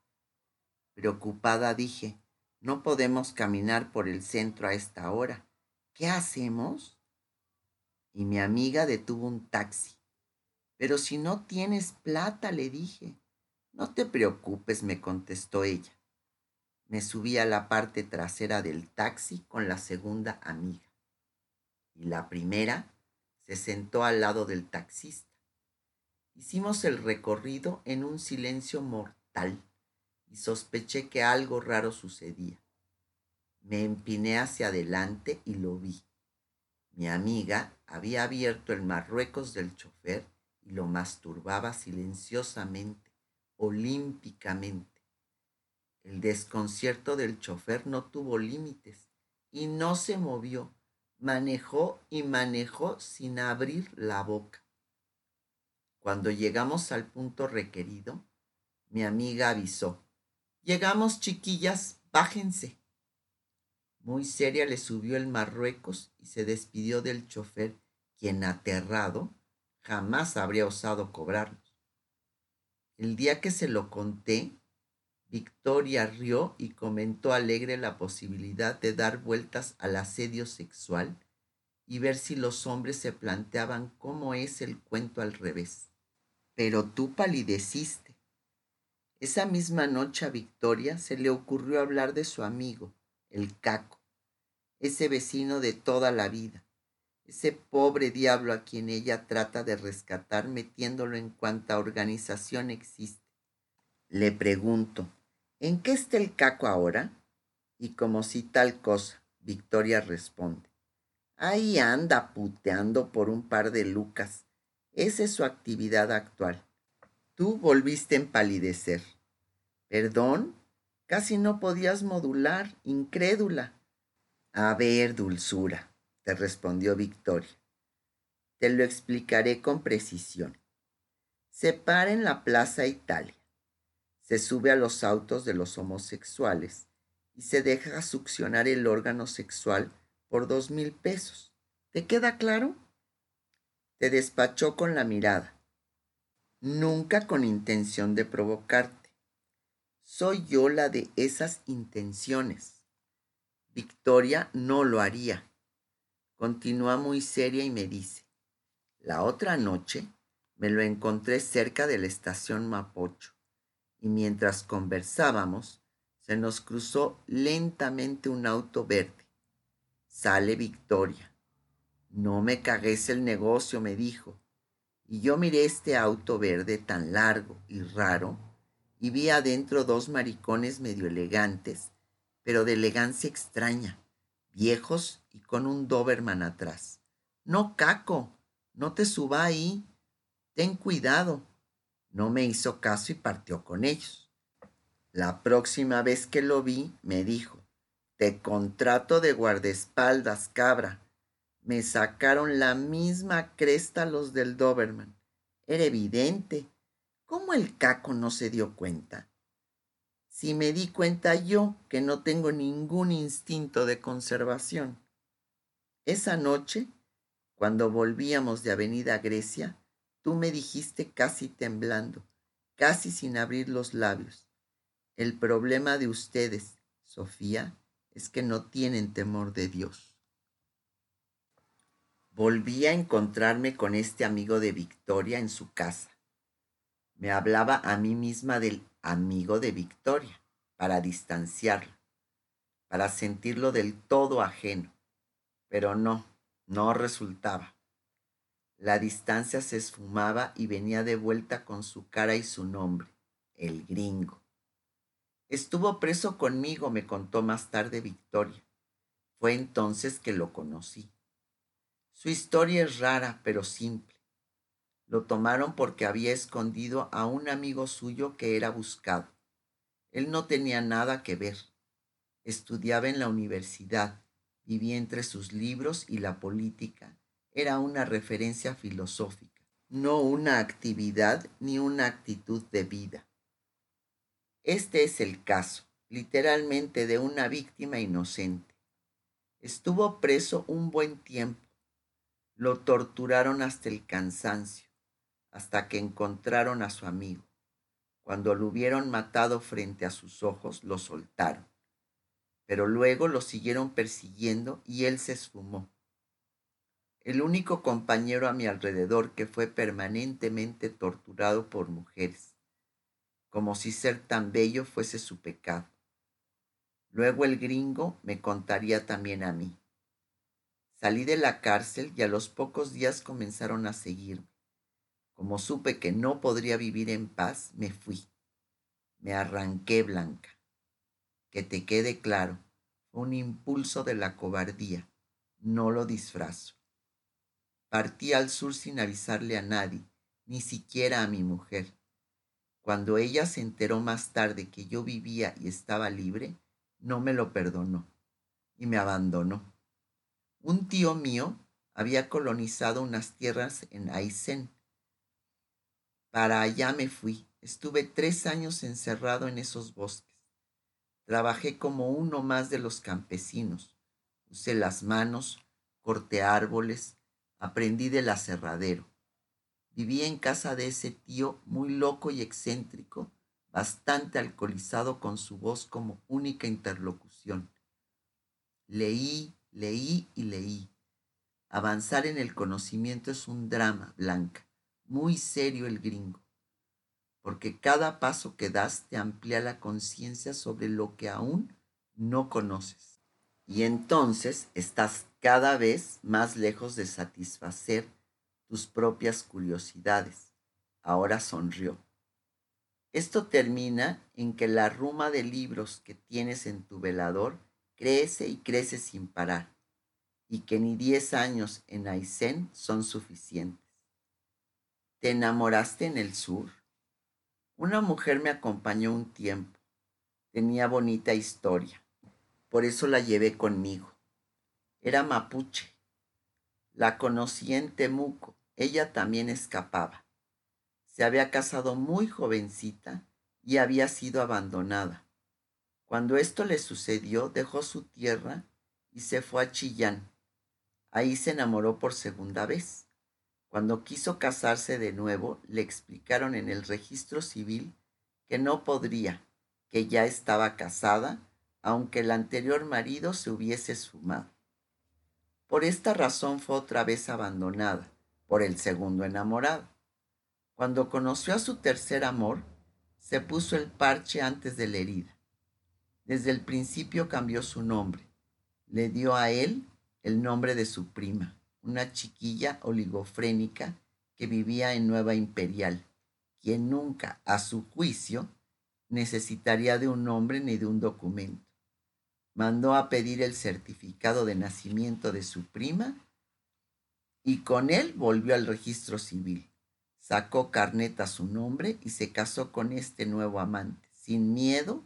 Preocupada 0.94 1.74
dije, 1.74 2.18
no 2.60 2.82
podemos 2.82 3.32
caminar 3.32 3.92
por 3.92 4.08
el 4.08 4.22
centro 4.22 4.68
a 4.68 4.74
esta 4.74 5.10
hora. 5.10 5.46
¿Qué 5.94 6.08
hacemos? 6.08 7.02
y 8.12 8.24
mi 8.24 8.38
amiga 8.38 8.86
detuvo 8.86 9.26
un 9.26 9.48
taxi. 9.48 9.96
Pero 10.76 10.98
si 10.98 11.18
no 11.18 11.44
tienes 11.44 11.92
plata, 12.02 12.52
le 12.52 12.70
dije. 12.70 13.16
No 13.72 13.94
te 13.94 14.04
preocupes, 14.04 14.82
me 14.82 15.00
contestó 15.00 15.64
ella. 15.64 15.92
Me 16.88 17.00
subí 17.00 17.38
a 17.38 17.46
la 17.46 17.68
parte 17.68 18.02
trasera 18.02 18.60
del 18.60 18.90
taxi 18.90 19.44
con 19.48 19.68
la 19.68 19.78
segunda 19.78 20.40
amiga. 20.42 20.92
Y 21.94 22.04
la 22.04 22.28
primera 22.28 22.94
se 23.46 23.56
sentó 23.56 24.04
al 24.04 24.20
lado 24.20 24.44
del 24.44 24.68
taxista. 24.68 25.30
Hicimos 26.34 26.84
el 26.84 27.02
recorrido 27.02 27.80
en 27.84 28.04
un 28.04 28.18
silencio 28.18 28.82
mortal 28.82 29.62
y 30.32 30.36
sospeché 30.36 31.08
que 31.08 31.22
algo 31.22 31.60
raro 31.60 31.92
sucedía. 31.92 32.58
Me 33.60 33.84
empiné 33.84 34.38
hacia 34.38 34.68
adelante 34.68 35.40
y 35.44 35.54
lo 35.54 35.78
vi. 35.78 36.02
Mi 36.92 37.08
amiga 37.08 37.76
había 37.86 38.24
abierto 38.24 38.72
el 38.72 38.82
Marruecos 38.82 39.52
del 39.52 39.76
chofer 39.76 40.26
y 40.62 40.70
lo 40.70 40.86
masturbaba 40.86 41.72
silenciosamente, 41.74 43.12
olímpicamente. 43.56 45.02
El 46.02 46.20
desconcierto 46.20 47.14
del 47.16 47.38
chofer 47.38 47.86
no 47.86 48.04
tuvo 48.04 48.38
límites 48.38 49.08
y 49.50 49.66
no 49.66 49.94
se 49.96 50.16
movió. 50.16 50.72
Manejó 51.18 52.00
y 52.10 52.24
manejó 52.24 52.98
sin 52.98 53.38
abrir 53.38 53.90
la 53.96 54.22
boca. 54.22 54.64
Cuando 56.00 56.30
llegamos 56.30 56.90
al 56.90 57.06
punto 57.06 57.46
requerido, 57.46 58.24
mi 58.88 59.04
amiga 59.04 59.50
avisó. 59.50 60.02
Llegamos, 60.62 61.18
chiquillas, 61.18 62.00
bájense. 62.12 62.78
Muy 63.98 64.24
seria 64.24 64.64
le 64.64 64.76
subió 64.76 65.16
el 65.16 65.26
Marruecos 65.26 66.12
y 66.18 66.26
se 66.26 66.44
despidió 66.44 67.02
del 67.02 67.26
chofer, 67.26 67.80
quien 68.16 68.44
aterrado 68.44 69.34
jamás 69.80 70.36
habría 70.36 70.66
osado 70.66 71.12
cobrarnos. 71.12 71.76
El 72.96 73.16
día 73.16 73.40
que 73.40 73.50
se 73.50 73.66
lo 73.66 73.90
conté, 73.90 74.52
Victoria 75.28 76.06
rió 76.06 76.54
y 76.58 76.70
comentó 76.70 77.32
alegre 77.32 77.76
la 77.76 77.98
posibilidad 77.98 78.78
de 78.78 78.92
dar 78.92 79.18
vueltas 79.18 79.74
al 79.78 79.96
asedio 79.96 80.46
sexual 80.46 81.18
y 81.86 81.98
ver 81.98 82.16
si 82.16 82.36
los 82.36 82.66
hombres 82.68 82.96
se 82.96 83.12
planteaban 83.12 83.92
cómo 83.98 84.34
es 84.34 84.62
el 84.62 84.78
cuento 84.78 85.22
al 85.22 85.32
revés. 85.32 85.90
Pero 86.54 86.84
tú 86.84 87.14
palideciste. 87.14 88.11
Esa 89.22 89.46
misma 89.46 89.86
noche 89.86 90.26
a 90.26 90.30
Victoria 90.30 90.98
se 90.98 91.16
le 91.16 91.30
ocurrió 91.30 91.78
hablar 91.78 92.12
de 92.12 92.24
su 92.24 92.42
amigo, 92.42 92.92
el 93.30 93.56
caco, 93.60 94.00
ese 94.80 95.06
vecino 95.06 95.60
de 95.60 95.74
toda 95.74 96.10
la 96.10 96.28
vida, 96.28 96.64
ese 97.24 97.52
pobre 97.52 98.10
diablo 98.10 98.52
a 98.52 98.64
quien 98.64 98.88
ella 98.88 99.28
trata 99.28 99.62
de 99.62 99.76
rescatar 99.76 100.48
metiéndolo 100.48 101.16
en 101.16 101.30
cuanta 101.30 101.78
organización 101.78 102.70
existe. 102.72 103.22
Le 104.08 104.32
pregunto, 104.32 105.08
¿en 105.60 105.80
qué 105.82 105.92
está 105.92 106.16
el 106.16 106.34
caco 106.34 106.66
ahora? 106.66 107.12
Y 107.78 107.90
como 107.90 108.24
si 108.24 108.42
tal 108.42 108.80
cosa, 108.80 109.22
Victoria 109.38 110.00
responde, 110.00 110.68
ahí 111.36 111.78
anda 111.78 112.34
puteando 112.34 113.12
por 113.12 113.30
un 113.30 113.48
par 113.48 113.70
de 113.70 113.84
lucas. 113.84 114.46
Esa 114.92 115.22
es 115.22 115.32
su 115.32 115.44
actividad 115.44 116.10
actual. 116.10 116.66
Tú 117.42 117.58
volviste 117.58 118.14
a 118.14 118.20
empalidecer. 118.20 119.02
¿Perdón? 119.88 120.54
Casi 121.06 121.38
no 121.38 121.58
podías 121.58 122.04
modular, 122.04 122.76
incrédula. 122.84 123.72
A 124.52 124.72
ver, 124.74 125.16
dulzura, 125.16 125.92
te 126.22 126.36
respondió 126.36 126.94
Victoria. 126.94 127.50
Te 128.58 128.68
lo 128.68 128.84
explicaré 128.84 129.60
con 129.60 129.82
precisión. 129.82 130.56
Se 131.50 131.72
para 131.72 132.12
en 132.12 132.22
la 132.22 132.44
Plaza 132.44 132.86
Italia, 132.86 133.34
se 134.20 134.38
sube 134.38 134.70
a 134.70 134.76
los 134.76 135.02
autos 135.02 135.44
de 135.44 135.54
los 135.54 135.76
homosexuales 135.78 136.86
y 137.34 137.42
se 137.42 137.64
deja 137.64 138.02
succionar 138.02 138.68
el 138.68 138.86
órgano 138.86 139.26
sexual 139.26 139.90
por 140.28 140.46
dos 140.46 140.70
mil 140.70 140.92
pesos. 140.92 141.52
¿Te 141.90 142.06
queda 142.06 142.38
claro? 142.38 142.76
Te 143.98 144.10
despachó 144.10 144.76
con 144.76 144.94
la 144.94 145.02
mirada, 145.02 145.60
nunca 146.62 147.26
con 147.26 147.44
intención 147.44 148.14
de 148.14 148.24
provocarte 148.24 149.02
soy 150.04 150.44
yo 150.46 150.68
la 150.68 150.88
de 150.88 151.08
esas 151.16 151.62
intenciones. 151.66 152.84
Victoria 153.74 154.50
no 154.52 154.84
lo 154.84 155.00
haría. 155.00 155.48
continúa 156.36 156.96
muy 156.96 157.20
seria 157.20 157.64
y 157.64 157.70
me 157.70 157.86
dice, 157.86 158.24
la 159.00 159.22
otra 159.22 159.56
noche 159.56 160.06
me 160.56 160.70
lo 160.70 160.82
encontré 160.82 161.38
cerca 161.40 161.86
de 161.86 161.98
la 161.98 162.08
estación 162.08 162.68
Mapocho 162.68 163.32
y 164.00 164.08
mientras 164.08 164.64
conversábamos 164.64 165.80
se 166.20 166.36
nos 166.36 166.60
cruzó 166.60 167.22
lentamente 167.26 168.28
un 168.28 168.46
auto 168.46 168.84
verde. 168.84 169.26
Sale 170.08 170.56
Victoria. 170.56 171.32
No 172.10 172.42
me 172.42 172.60
cagues 172.60 173.08
el 173.08 173.24
negocio, 173.24 173.80
me 173.80 173.96
dijo. 173.96 174.41
Y 175.06 175.20
yo 175.20 175.36
miré 175.36 175.64
este 175.64 175.96
auto 175.96 176.38
verde 176.38 176.78
tan 176.78 177.12
largo 177.12 177.58
y 177.68 177.82
raro 177.82 178.38
y 179.02 179.10
vi 179.10 179.30
adentro 179.30 179.82
dos 179.82 180.08
maricones 180.08 180.78
medio 180.78 181.08
elegantes, 181.08 181.90
pero 182.44 182.64
de 182.64 182.74
elegancia 182.74 183.28
extraña, 183.28 183.98
viejos 184.52 185.20
y 185.32 185.40
con 185.40 185.66
un 185.66 185.88
Doberman 185.88 186.42
atrás. 186.42 187.00
No, 187.44 187.76
Caco, 187.76 188.32
no 188.74 188.92
te 188.92 189.04
suba 189.04 189.42
ahí. 189.44 189.84
Ten 190.54 190.76
cuidado. 190.76 191.42
No 192.10 192.30
me 192.30 192.44
hizo 192.44 192.80
caso 192.80 193.10
y 193.10 193.16
partió 193.16 193.64
con 193.64 193.84
ellos. 193.84 194.30
La 195.10 195.42
próxima 195.42 196.02
vez 196.02 196.28
que 196.28 196.40
lo 196.40 196.62
vi, 196.62 196.94
me 197.02 197.24
dijo, 197.24 197.58
te 198.16 198.40
contrato 198.40 199.20
de 199.20 199.32
guardaespaldas, 199.32 200.48
cabra. 200.52 201.00
Me 201.62 201.82
sacaron 201.82 202.58
la 202.58 202.74
misma 202.74 203.54
cresta 203.54 204.04
los 204.04 204.32
del 204.32 204.56
Doberman. 204.56 205.14
Era 205.66 205.84
evidente. 205.84 206.68
¿Cómo 207.24 207.54
el 207.54 207.78
caco 207.78 208.14
no 208.14 208.32
se 208.32 208.50
dio 208.50 208.74
cuenta? 208.74 209.28
Si 210.28 210.54
me 210.54 210.72
di 210.72 210.88
cuenta 210.88 211.36
yo 211.36 211.76
que 211.88 212.00
no 212.00 212.24
tengo 212.24 212.50
ningún 212.50 213.12
instinto 213.12 213.86
de 213.86 214.00
conservación. 214.00 214.98
Esa 216.04 216.36
noche, 216.36 216.88
cuando 217.54 217.92
volvíamos 217.92 218.64
de 218.64 218.72
Avenida 218.72 219.18
Grecia, 219.18 219.78
tú 220.20 220.34
me 220.34 220.50
dijiste 220.50 221.12
casi 221.12 221.46
temblando, 221.46 222.24
casi 222.74 223.12
sin 223.12 223.36
abrir 223.36 223.68
los 223.68 223.94
labios. 223.94 224.48
El 225.16 225.38
problema 225.38 225.96
de 225.96 226.08
ustedes, 226.08 226.78
Sofía, 227.04 227.76
es 228.10 228.28
que 228.28 228.42
no 228.42 228.64
tienen 228.64 229.12
temor 229.12 229.52
de 229.52 229.68
Dios. 229.68 230.11
Volví 232.34 232.86
a 232.86 232.92
encontrarme 232.92 233.76
con 233.76 233.94
este 233.94 234.24
amigo 234.24 234.58
de 234.58 234.72
Victoria 234.72 235.38
en 235.38 235.50
su 235.50 235.70
casa. 235.74 236.08
Me 237.16 237.30
hablaba 237.30 237.82
a 237.84 237.98
mí 237.98 238.14
misma 238.14 238.58
del 238.58 238.82
amigo 239.02 239.60
de 239.60 239.70
Victoria 239.70 240.40
para 240.78 241.02
distanciarlo, 241.02 241.92
para 242.88 243.10
sentirlo 243.10 243.70
del 243.70 244.00
todo 244.00 244.40
ajeno. 244.40 244.90
Pero 245.68 245.94
no, 245.94 246.24
no 246.66 246.94
resultaba. 246.94 247.74
La 248.78 248.98
distancia 248.98 249.60
se 249.60 249.76
esfumaba 249.76 250.54
y 250.56 250.68
venía 250.68 251.04
de 251.04 251.16
vuelta 251.16 251.66
con 251.66 251.82
su 251.82 252.08
cara 252.08 252.34
y 252.34 252.42
su 252.42 252.64
nombre, 252.64 253.08
el 253.56 253.84
gringo. 253.86 254.40
Estuvo 255.50 256.00
preso 256.00 256.38
conmigo, 256.38 256.88
me 256.88 257.06
contó 257.06 257.42
más 257.42 257.70
tarde 257.70 258.00
Victoria. 258.00 258.62
Fue 259.38 259.52
entonces 259.52 260.18
que 260.18 260.32
lo 260.32 260.54
conocí. 260.54 261.10
Su 262.22 262.28
historia 262.28 262.84
es 262.84 263.00
rara, 263.00 263.40
pero 263.42 263.64
simple. 263.64 264.14
Lo 265.08 265.24
tomaron 265.24 265.74
porque 265.74 266.06
había 266.06 266.32
escondido 266.32 267.08
a 267.10 267.26
un 267.26 267.48
amigo 267.48 267.88
suyo 267.88 268.36
que 268.36 268.56
era 268.56 268.70
buscado. 268.70 269.26
Él 270.12 270.30
no 270.30 270.46
tenía 270.46 270.80
nada 270.82 271.24
que 271.24 271.34
ver. 271.34 271.56
Estudiaba 272.44 273.08
en 273.08 273.18
la 273.18 273.28
universidad, 273.28 274.22
vivía 274.62 274.98
entre 274.98 275.24
sus 275.24 275.52
libros 275.52 276.04
y 276.08 276.18
la 276.18 276.38
política. 276.38 277.18
Era 277.50 277.80
una 277.80 278.04
referencia 278.04 278.76
filosófica, 278.76 279.60
no 279.88 280.20
una 280.20 280.60
actividad 280.60 281.44
ni 281.58 281.80
una 281.80 282.06
actitud 282.06 282.62
de 282.70 282.84
vida. 282.84 283.26
Este 284.62 285.02
es 285.02 285.20
el 285.20 285.42
caso, 285.42 285.88
literalmente, 286.08 287.08
de 287.08 287.18
una 287.18 287.48
víctima 287.48 287.98
inocente. 287.98 288.76
Estuvo 289.60 290.20
preso 290.20 290.64
un 290.68 290.92
buen 290.92 291.18
tiempo. 291.18 291.71
Lo 292.54 292.80
torturaron 292.80 293.62
hasta 293.62 293.88
el 293.88 294.06
cansancio, 294.06 294.88
hasta 295.50 295.88
que 295.88 295.98
encontraron 295.98 296.82
a 296.82 296.90
su 296.90 297.06
amigo. 297.06 297.42
Cuando 298.22 298.54
lo 298.54 298.66
hubieron 298.66 299.10
matado 299.10 299.60
frente 299.60 300.06
a 300.06 300.10
sus 300.10 300.42
ojos, 300.42 300.84
lo 300.84 300.98
soltaron. 300.98 301.66
Pero 302.66 302.86
luego 302.86 303.28
lo 303.28 303.40
siguieron 303.40 303.94
persiguiendo 303.94 304.82
y 304.86 305.06
él 305.06 305.18
se 305.18 305.32
esfumó. 305.32 305.90
El 307.20 307.42
único 307.42 307.82
compañero 307.82 308.48
a 308.48 308.52
mi 308.52 308.66
alrededor 308.66 309.32
que 309.32 309.46
fue 309.46 309.66
permanentemente 309.66 310.90
torturado 310.90 311.68
por 311.68 311.88
mujeres 311.88 312.52
como 313.52 313.74
si 313.74 313.92
ser 313.92 314.18
tan 314.18 314.50
bello 314.50 314.86
fuese 314.86 315.18
su 315.18 315.42
pecado. 315.42 315.86
Luego 317.10 317.44
el 317.44 317.58
gringo 317.58 318.18
me 318.22 318.40
contaría 318.40 319.04
también 319.04 319.44
a 319.44 319.52
mí. 319.52 319.76
Salí 321.02 321.26
de 321.26 321.36
la 321.36 321.60
cárcel 321.60 322.14
y 322.16 322.22
a 322.22 322.28
los 322.28 322.48
pocos 322.48 322.94
días 322.94 323.20
comenzaron 323.20 323.86
a 323.86 323.92
seguirme. 323.92 324.48
Como 325.34 325.58
supe 325.58 325.98
que 325.98 326.12
no 326.12 326.40
podría 326.40 326.78
vivir 326.78 327.10
en 327.10 327.28
paz, 327.28 327.72
me 327.74 327.90
fui. 327.90 328.26
Me 329.18 329.34
arranqué 329.34 330.02
blanca. 330.02 330.48
Que 331.50 331.62
te 331.62 331.84
quede 331.84 332.22
claro, 332.22 332.58
fue 333.10 333.20
un 333.20 333.34
impulso 333.34 334.02
de 334.04 334.14
la 334.14 334.36
cobardía. 334.36 335.06
No 335.58 335.90
lo 335.90 336.06
disfrazo. 336.06 336.76
Partí 337.90 338.32
al 338.32 338.48
sur 338.48 338.72
sin 338.72 338.98
avisarle 338.98 339.58
a 339.58 339.62
nadie, 339.62 340.08
ni 340.46 340.62
siquiera 340.62 341.22
a 341.22 341.26
mi 341.26 341.42
mujer 341.42 341.92
cuando 342.82 343.16
ella 343.16 343.46
se 343.46 343.60
enteró 343.60 344.00
más 344.00 344.32
tarde 344.32 344.68
que 344.68 344.86
yo 344.86 345.04
vivía 345.04 345.54
y 345.58 345.68
estaba 345.68 346.10
libre, 346.10 346.58
no 346.98 347.20
me 347.20 347.32
lo 347.32 347.52
perdonó 347.52 348.08
y 348.76 348.86
me 348.86 348.98
abandonó. 348.98 349.71
Un 350.64 350.86
tío 350.86 351.16
mío 351.16 351.58
había 351.92 352.28
colonizado 352.28 353.02
unas 353.02 353.32
tierras 353.32 353.88
en 353.90 354.10
Aysén. 354.10 354.70
Para 356.30 356.60
allá 356.60 356.92
me 356.92 357.08
fui. 357.08 357.48
Estuve 357.60 358.04
tres 358.04 358.46
años 358.46 358.84
encerrado 358.84 359.48
en 359.48 359.58
esos 359.58 359.92
bosques. 359.94 360.36
Trabajé 361.24 361.78
como 361.78 362.10
uno 362.10 362.44
más 362.44 362.70
de 362.70 362.78
los 362.78 363.00
campesinos. 363.00 363.96
Usé 364.50 364.74
las 364.74 365.02
manos, 365.02 365.58
corté 366.00 366.42
árboles, 366.42 367.16
aprendí 367.58 368.08
del 368.08 368.28
aserradero. 368.28 369.10
Vivía 369.90 370.26
en 370.26 370.38
casa 370.38 370.76
de 370.76 370.86
ese 370.86 371.10
tío 371.10 371.60
muy 371.66 371.90
loco 371.90 372.30
y 372.30 372.40
excéntrico, 372.40 373.32
bastante 373.72 374.38
alcoholizado 374.38 375.18
con 375.18 375.38
su 375.38 375.58
voz 375.58 375.86
como 375.86 376.22
única 376.28 376.68
interlocución. 376.68 377.68
Leí, 378.86 379.56
leí 379.72 380.30
y 380.34 380.44
leí. 380.44 380.90
Avanzar 381.68 382.26
en 382.26 382.38
el 382.38 382.54
conocimiento 382.54 383.30
es 383.30 383.48
un 383.48 383.68
drama, 383.68 384.14
Blanca, 384.16 384.66
muy 385.06 385.38
serio 385.38 385.86
el 385.86 385.98
gringo, 385.98 386.42
porque 387.40 387.80
cada 387.80 388.20
paso 388.20 388.56
que 388.56 388.70
das 388.70 389.06
te 389.08 389.16
amplía 389.16 389.60
la 389.60 389.80
conciencia 389.80 390.54
sobre 390.54 390.88
lo 390.88 391.16
que 391.16 391.30
aún 391.30 391.74
no 392.14 392.50
conoces. 392.50 393.20
Y 393.66 393.84
entonces 393.84 394.68
estás 394.74 395.26
cada 395.40 395.78
vez 395.78 396.18
más 396.22 396.56
lejos 396.56 396.94
de 396.94 397.06
satisfacer 397.06 398.06
tus 398.68 398.86
propias 398.86 399.42
curiosidades. 399.42 400.52
Ahora 401.02 401.40
sonrió. 401.40 401.96
Esto 403.12 403.46
termina 403.46 404.22
en 404.34 404.54
que 404.54 404.68
la 404.68 404.88
ruma 404.88 405.30
de 405.30 405.42
libros 405.42 406.00
que 406.04 406.14
tienes 406.14 406.66
en 406.66 406.82
tu 406.82 407.00
velador 407.00 407.58
crece 407.96 408.46
y 408.48 408.56
crece 408.56 408.98
sin 408.98 409.28
parar, 409.28 409.74
y 410.48 410.60
que 410.60 410.78
ni 410.78 410.96
diez 410.96 411.34
años 411.34 411.82
en 411.86 412.08
Aysén 412.08 412.68
son 412.72 413.04
suficientes. 413.04 413.84
¿Te 415.20 415.30
enamoraste 415.30 416.06
en 416.06 416.18
el 416.18 416.34
sur? 416.34 416.70
Una 417.76 418.00
mujer 418.00 418.40
me 418.40 418.50
acompañó 418.50 419.14
un 419.14 419.32
tiempo. 419.32 419.78
Tenía 420.50 420.86
bonita 420.86 421.34
historia. 421.34 422.02
Por 422.68 422.84
eso 422.84 423.06
la 423.06 423.20
llevé 423.20 423.56
conmigo. 423.56 424.12
Era 425.00 425.22
mapuche. 425.22 425.94
La 426.92 427.18
conocí 427.18 427.74
en 427.74 427.90
Temuco 427.90 428.56
ella 428.76 429.12
también 429.12 429.48
escapaba. 429.48 430.24
Se 431.06 431.24
había 431.24 431.50
casado 431.50 431.94
muy 431.94 432.26
jovencita 432.26 433.24
y 433.62 433.76
había 433.76 434.08
sido 434.08 434.40
abandonada. 434.40 435.26
Cuando 436.12 436.36
esto 436.36 436.66
le 436.66 436.76
sucedió, 436.76 437.48
dejó 437.48 437.82
su 437.82 438.02
tierra 438.02 438.64
y 439.12 439.20
se 439.20 439.40
fue 439.40 439.62
a 439.62 439.72
Chillán. 439.72 440.30
Ahí 441.10 441.36
se 441.36 441.52
enamoró 441.52 441.98
por 441.98 442.12
segunda 442.12 442.66
vez. 442.66 443.06
Cuando 443.70 444.04
quiso 444.04 444.38
casarse 444.38 444.98
de 444.98 445.14
nuevo, 445.14 445.62
le 445.68 445.80
explicaron 445.80 446.54
en 446.54 446.68
el 446.68 446.82
registro 446.82 447.40
civil 447.40 447.94
que 448.46 448.58
no 448.58 448.84
podría, 448.84 449.42
que 449.88 450.06
ya 450.06 450.26
estaba 450.26 450.76
casada, 450.76 451.38
aunque 451.80 452.20
el 452.20 452.30
anterior 452.30 452.84
marido 452.84 453.32
se 453.32 453.50
hubiese 453.50 453.96
sumado. 453.96 454.50
Por 455.66 455.82
esta 455.82 456.12
razón 456.12 456.60
fue 456.60 456.76
otra 456.76 457.04
vez 457.04 457.30
abandonada 457.30 458.12
por 458.48 458.62
el 458.62 458.78
segundo 458.78 459.24
enamorado. 459.24 459.88
Cuando 460.74 461.08
conoció 461.08 461.54
a 461.54 461.58
su 461.58 461.76
tercer 461.76 462.22
amor, 462.22 462.62
se 463.18 463.40
puso 463.40 463.76
el 463.76 463.90
parche 463.90 464.42
antes 464.42 464.76
de 464.76 464.88
la 464.88 464.98
herida. 464.98 465.31
Desde 466.24 466.50
el 466.50 466.60
principio 466.60 467.28
cambió 467.28 467.62
su 467.62 467.82
nombre. 467.82 468.22
Le 468.86 469.08
dio 469.08 469.34
a 469.34 469.50
él 469.50 469.84
el 470.22 470.42
nombre 470.42 470.74
de 470.74 470.86
su 470.86 471.08
prima, 471.08 471.56
una 471.82 472.12
chiquilla 472.12 472.78
oligofrénica 472.82 473.96
que 474.36 474.46
vivía 474.46 474.94
en 474.94 475.06
Nueva 475.06 475.34
Imperial, 475.34 476.04
quien 476.60 476.90
nunca, 476.90 477.40
a 477.44 477.58
su 477.58 477.84
juicio, 477.90 478.48
necesitaría 479.08 479.98
de 479.98 480.08
un 480.08 480.24
nombre 480.24 480.60
ni 480.60 480.76
de 480.76 480.86
un 480.86 481.00
documento. 481.00 481.66
Mandó 482.54 482.94
a 482.94 483.08
pedir 483.08 483.42
el 483.42 483.54
certificado 483.54 484.44
de 484.44 484.54
nacimiento 484.54 485.32
de 485.32 485.42
su 485.42 485.64
prima 485.64 486.16
y 487.42 487.58
con 487.58 487.90
él 487.90 488.12
volvió 488.14 488.54
al 488.54 488.66
registro 488.66 489.18
civil. 489.18 489.70
Sacó 490.20 490.70
carnet 490.70 491.20
a 491.20 491.26
su 491.26 491.46
nombre 491.46 491.98
y 492.02 492.10
se 492.10 492.30
casó 492.30 492.70
con 492.70 492.92
este 492.92 493.26
nuevo 493.26 493.58
amante, 493.58 494.08
sin 494.12 494.54
miedo 494.54 495.02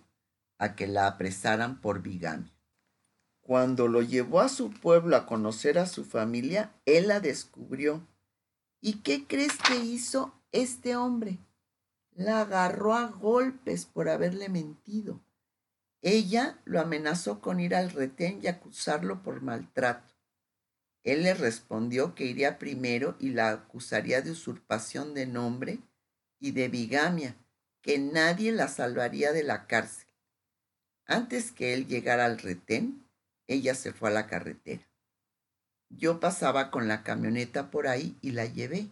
a 0.58 0.74
que 0.74 0.86
la 0.86 1.06
apresaran 1.06 1.80
por 1.80 2.02
bigamia. 2.02 2.52
Cuando 3.40 3.86
lo 3.86 4.02
llevó 4.02 4.40
a 4.40 4.48
su 4.48 4.70
pueblo 4.70 5.16
a 5.16 5.24
conocer 5.26 5.78
a 5.78 5.86
su 5.86 6.04
familia, 6.04 6.72
él 6.84 7.08
la 7.08 7.20
descubrió. 7.20 8.06
¿Y 8.80 9.02
qué 9.02 9.26
crees 9.26 9.56
que 9.56 9.76
hizo 9.76 10.34
este 10.50 10.96
hombre? 10.96 11.38
La 12.12 12.40
agarró 12.40 12.94
a 12.94 13.06
golpes 13.06 13.86
por 13.86 14.08
haberle 14.08 14.48
mentido. 14.48 15.20
Ella 16.02 16.60
lo 16.64 16.80
amenazó 16.80 17.40
con 17.40 17.60
ir 17.60 17.74
al 17.74 17.90
retén 17.90 18.40
y 18.42 18.48
acusarlo 18.48 19.22
por 19.22 19.42
maltrato. 19.42 20.14
Él 21.04 21.22
le 21.22 21.34
respondió 21.34 22.16
que 22.16 22.24
iría 22.24 22.58
primero 22.58 23.16
y 23.20 23.30
la 23.30 23.50
acusaría 23.50 24.22
de 24.22 24.32
usurpación 24.32 25.14
de 25.14 25.26
nombre 25.26 25.78
y 26.40 26.50
de 26.50 26.68
bigamia, 26.68 27.36
que 27.80 27.98
nadie 27.98 28.50
la 28.50 28.66
salvaría 28.66 29.32
de 29.32 29.44
la 29.44 29.68
cárcel. 29.68 30.05
Antes 31.08 31.52
que 31.52 31.72
él 31.72 31.86
llegara 31.86 32.24
al 32.24 32.38
retén, 32.38 33.06
ella 33.46 33.76
se 33.76 33.92
fue 33.92 34.08
a 34.08 34.12
la 34.12 34.26
carretera. 34.26 34.82
Yo 35.88 36.18
pasaba 36.18 36.72
con 36.72 36.88
la 36.88 37.04
camioneta 37.04 37.70
por 37.70 37.86
ahí 37.86 38.18
y 38.22 38.32
la 38.32 38.46
llevé. 38.46 38.88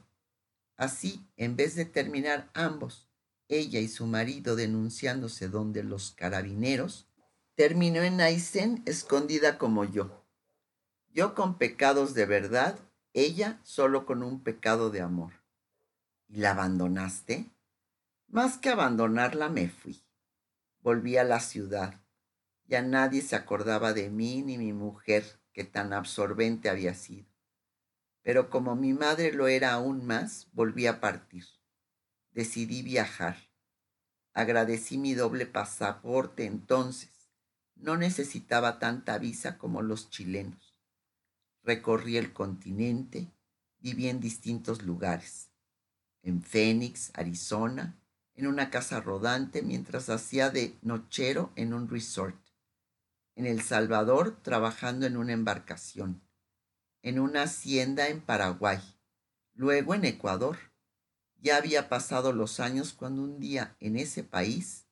Así, 0.76 1.26
en 1.36 1.56
vez 1.56 1.74
de 1.74 1.84
terminar 1.84 2.48
ambos, 2.54 3.08
ella 3.48 3.80
y 3.80 3.88
su 3.88 4.06
marido 4.06 4.54
denunciándose 4.54 5.48
donde 5.48 5.82
los 5.82 6.12
carabineros, 6.12 7.08
terminó 7.56 8.02
en 8.02 8.20
Aysén 8.20 8.82
escondida 8.86 9.58
como 9.58 9.84
yo. 9.84 10.24
Yo 11.12 11.34
con 11.34 11.58
pecados 11.58 12.14
de 12.14 12.26
verdad, 12.26 12.78
ella 13.12 13.60
solo 13.64 14.06
con 14.06 14.22
un 14.22 14.40
pecado 14.40 14.90
de 14.90 15.00
amor. 15.00 15.32
¿Y 16.28 16.36
la 16.36 16.52
abandonaste? 16.52 17.50
Más 18.28 18.56
que 18.56 18.70
abandonarla 18.70 19.48
me 19.48 19.68
fui. 19.68 20.00
Volví 20.80 21.16
a 21.16 21.24
la 21.24 21.40
ciudad 21.40 22.03
ya 22.66 22.82
nadie 22.82 23.22
se 23.22 23.36
acordaba 23.36 23.92
de 23.92 24.10
mí 24.10 24.42
ni 24.42 24.58
mi 24.58 24.72
mujer, 24.72 25.40
que 25.52 25.64
tan 25.64 25.92
absorbente 25.92 26.68
había 26.68 26.94
sido. 26.94 27.26
Pero 28.22 28.50
como 28.50 28.74
mi 28.74 28.92
madre 28.92 29.32
lo 29.32 29.48
era 29.48 29.72
aún 29.72 30.04
más, 30.04 30.48
volví 30.52 30.86
a 30.86 31.00
partir. 31.00 31.44
Decidí 32.32 32.82
viajar. 32.82 33.36
Agradecí 34.32 34.98
mi 34.98 35.14
doble 35.14 35.46
pasaporte 35.46 36.46
entonces. 36.46 37.10
No 37.76 37.96
necesitaba 37.96 38.78
tanta 38.78 39.18
visa 39.18 39.58
como 39.58 39.82
los 39.82 40.10
chilenos. 40.10 40.74
Recorrí 41.62 42.16
el 42.16 42.32
continente, 42.32 43.30
viví 43.78 44.08
en 44.08 44.20
distintos 44.20 44.82
lugares. 44.82 45.50
En 46.22 46.42
Phoenix, 46.42 47.12
Arizona, 47.14 48.00
en 48.34 48.46
una 48.46 48.70
casa 48.70 49.00
rodante 49.00 49.62
mientras 49.62 50.08
hacía 50.08 50.50
de 50.50 50.76
nochero 50.82 51.52
en 51.54 51.74
un 51.74 51.88
resort 51.88 52.43
en 53.36 53.46
El 53.46 53.62
Salvador 53.62 54.40
trabajando 54.42 55.06
en 55.06 55.16
una 55.16 55.32
embarcación, 55.32 56.22
en 57.02 57.18
una 57.18 57.42
hacienda 57.42 58.08
en 58.08 58.20
Paraguay, 58.20 58.80
luego 59.54 59.94
en 59.94 60.04
Ecuador. 60.04 60.56
Ya 61.40 61.56
había 61.56 61.88
pasado 61.88 62.32
los 62.32 62.60
años 62.60 62.92
cuando 62.92 63.22
un 63.22 63.38
día 63.38 63.76
en 63.80 63.96
ese 63.96 64.22
país, 64.22 64.86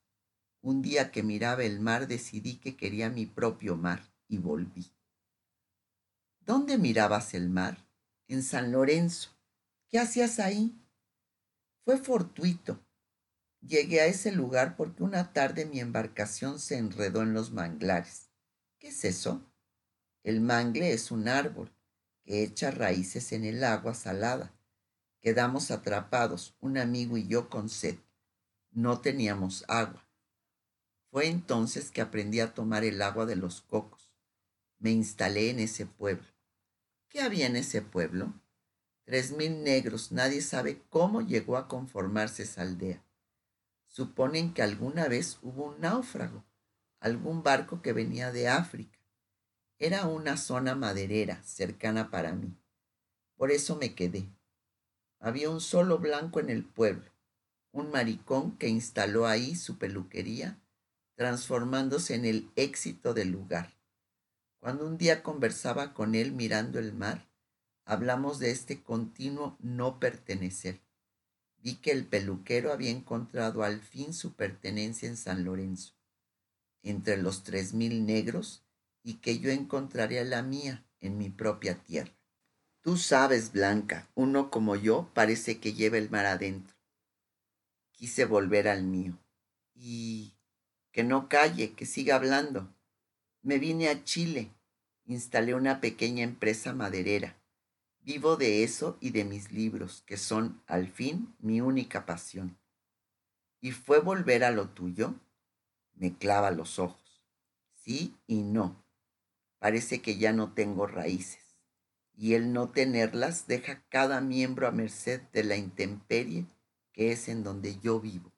un 0.60 0.82
día 0.82 1.10
que 1.10 1.22
miraba 1.22 1.64
el 1.64 1.80
mar, 1.80 2.08
decidí 2.08 2.56
que 2.56 2.76
quería 2.76 3.10
mi 3.10 3.26
propio 3.26 3.76
mar 3.76 4.12
y 4.28 4.38
volví. 4.38 4.92
¿Dónde 6.40 6.76
mirabas 6.76 7.34
el 7.34 7.48
mar? 7.48 7.78
En 8.26 8.42
San 8.42 8.72
Lorenzo. 8.72 9.30
¿Qué 9.88 9.98
hacías 9.98 10.40
ahí? 10.40 10.76
Fue 11.84 11.96
fortuito. 11.96 12.84
Llegué 13.60 14.00
a 14.00 14.06
ese 14.06 14.32
lugar 14.32 14.76
porque 14.76 15.04
una 15.04 15.32
tarde 15.32 15.66
mi 15.66 15.80
embarcación 15.80 16.58
se 16.58 16.76
enredó 16.76 17.22
en 17.22 17.32
los 17.32 17.52
manglares. 17.52 18.31
¿Qué 18.82 18.88
es 18.88 19.04
eso? 19.04 19.40
El 20.24 20.40
mangle 20.40 20.92
es 20.92 21.12
un 21.12 21.28
árbol 21.28 21.72
que 22.24 22.42
echa 22.42 22.72
raíces 22.72 23.30
en 23.30 23.44
el 23.44 23.62
agua 23.62 23.94
salada. 23.94 24.52
Quedamos 25.20 25.70
atrapados, 25.70 26.56
un 26.58 26.76
amigo 26.76 27.16
y 27.16 27.28
yo 27.28 27.48
con 27.48 27.68
sed. 27.68 27.94
No 28.72 29.00
teníamos 29.00 29.64
agua. 29.68 30.04
Fue 31.12 31.28
entonces 31.28 31.92
que 31.92 32.00
aprendí 32.00 32.40
a 32.40 32.54
tomar 32.54 32.82
el 32.82 33.00
agua 33.02 33.24
de 33.24 33.36
los 33.36 33.60
cocos. 33.60 34.10
Me 34.80 34.90
instalé 34.90 35.50
en 35.50 35.60
ese 35.60 35.86
pueblo. 35.86 36.26
¿Qué 37.08 37.20
había 37.20 37.46
en 37.46 37.54
ese 37.54 37.82
pueblo? 37.82 38.34
Tres 39.04 39.30
mil 39.30 39.62
negros. 39.62 40.10
Nadie 40.10 40.42
sabe 40.42 40.82
cómo 40.90 41.20
llegó 41.20 41.56
a 41.56 41.68
conformarse 41.68 42.42
esa 42.42 42.62
aldea. 42.62 43.00
Suponen 43.86 44.52
que 44.52 44.62
alguna 44.62 45.06
vez 45.06 45.38
hubo 45.40 45.66
un 45.66 45.80
náufrago 45.80 46.44
algún 47.02 47.42
barco 47.42 47.82
que 47.82 47.92
venía 47.92 48.30
de 48.30 48.48
África. 48.48 48.96
Era 49.80 50.06
una 50.06 50.36
zona 50.36 50.76
maderera 50.76 51.42
cercana 51.42 52.10
para 52.10 52.32
mí. 52.32 52.56
Por 53.36 53.50
eso 53.50 53.74
me 53.76 53.96
quedé. 53.96 54.28
Había 55.18 55.50
un 55.50 55.60
solo 55.60 55.98
blanco 55.98 56.38
en 56.38 56.48
el 56.48 56.64
pueblo, 56.64 57.10
un 57.72 57.90
maricón 57.90 58.56
que 58.56 58.68
instaló 58.68 59.26
ahí 59.26 59.56
su 59.56 59.78
peluquería, 59.78 60.60
transformándose 61.16 62.14
en 62.14 62.24
el 62.24 62.52
éxito 62.54 63.14
del 63.14 63.30
lugar. 63.32 63.72
Cuando 64.60 64.86
un 64.86 64.96
día 64.96 65.24
conversaba 65.24 65.94
con 65.94 66.14
él 66.14 66.30
mirando 66.30 66.78
el 66.78 66.92
mar, 66.92 67.26
hablamos 67.84 68.38
de 68.38 68.52
este 68.52 68.80
continuo 68.80 69.56
no 69.58 69.98
pertenecer. 69.98 70.80
Vi 71.58 71.74
que 71.76 71.90
el 71.90 72.06
peluquero 72.06 72.72
había 72.72 72.90
encontrado 72.90 73.64
al 73.64 73.80
fin 73.80 74.14
su 74.14 74.34
pertenencia 74.34 75.08
en 75.08 75.16
San 75.16 75.44
Lorenzo 75.44 75.94
entre 76.82 77.16
los 77.16 77.44
tres 77.44 77.74
mil 77.74 78.06
negros 78.06 78.62
y 79.02 79.14
que 79.14 79.38
yo 79.38 79.50
encontraría 79.50 80.24
la 80.24 80.42
mía 80.42 80.84
en 81.00 81.18
mi 81.18 81.30
propia 81.30 81.82
tierra. 81.82 82.12
Tú 82.80 82.96
sabes, 82.96 83.52
Blanca, 83.52 84.08
uno 84.14 84.50
como 84.50 84.74
yo 84.74 85.10
parece 85.14 85.60
que 85.60 85.72
lleva 85.72 85.98
el 85.98 86.10
mar 86.10 86.26
adentro. 86.26 86.74
Quise 87.92 88.24
volver 88.24 88.68
al 88.68 88.82
mío. 88.82 89.18
Y 89.74 90.34
que 90.90 91.04
no 91.04 91.28
calle, 91.28 91.74
que 91.74 91.86
siga 91.86 92.16
hablando. 92.16 92.74
Me 93.40 93.58
vine 93.58 93.88
a 93.88 94.04
Chile, 94.04 94.50
instalé 95.04 95.54
una 95.54 95.80
pequeña 95.80 96.24
empresa 96.24 96.72
maderera. 96.72 97.40
Vivo 98.00 98.36
de 98.36 98.64
eso 98.64 98.98
y 99.00 99.10
de 99.10 99.24
mis 99.24 99.52
libros, 99.52 100.02
que 100.06 100.16
son, 100.16 100.60
al 100.66 100.88
fin, 100.88 101.36
mi 101.38 101.60
única 101.60 102.04
pasión. 102.04 102.58
¿Y 103.60 103.70
fue 103.70 104.00
volver 104.00 104.42
a 104.42 104.50
lo 104.50 104.68
tuyo? 104.70 105.14
Me 105.94 106.16
clava 106.16 106.50
los 106.50 106.78
ojos. 106.78 107.24
Sí 107.74 108.16
y 108.26 108.42
no. 108.42 108.84
Parece 109.58 110.02
que 110.02 110.18
ya 110.18 110.32
no 110.32 110.52
tengo 110.54 110.86
raíces. 110.86 111.56
Y 112.14 112.34
el 112.34 112.52
no 112.52 112.70
tenerlas 112.70 113.46
deja 113.46 113.82
cada 113.88 114.20
miembro 114.20 114.66
a 114.66 114.72
merced 114.72 115.22
de 115.32 115.44
la 115.44 115.56
intemperie 115.56 116.46
que 116.92 117.12
es 117.12 117.28
en 117.28 117.42
donde 117.42 117.78
yo 117.80 118.00
vivo. 118.00 118.31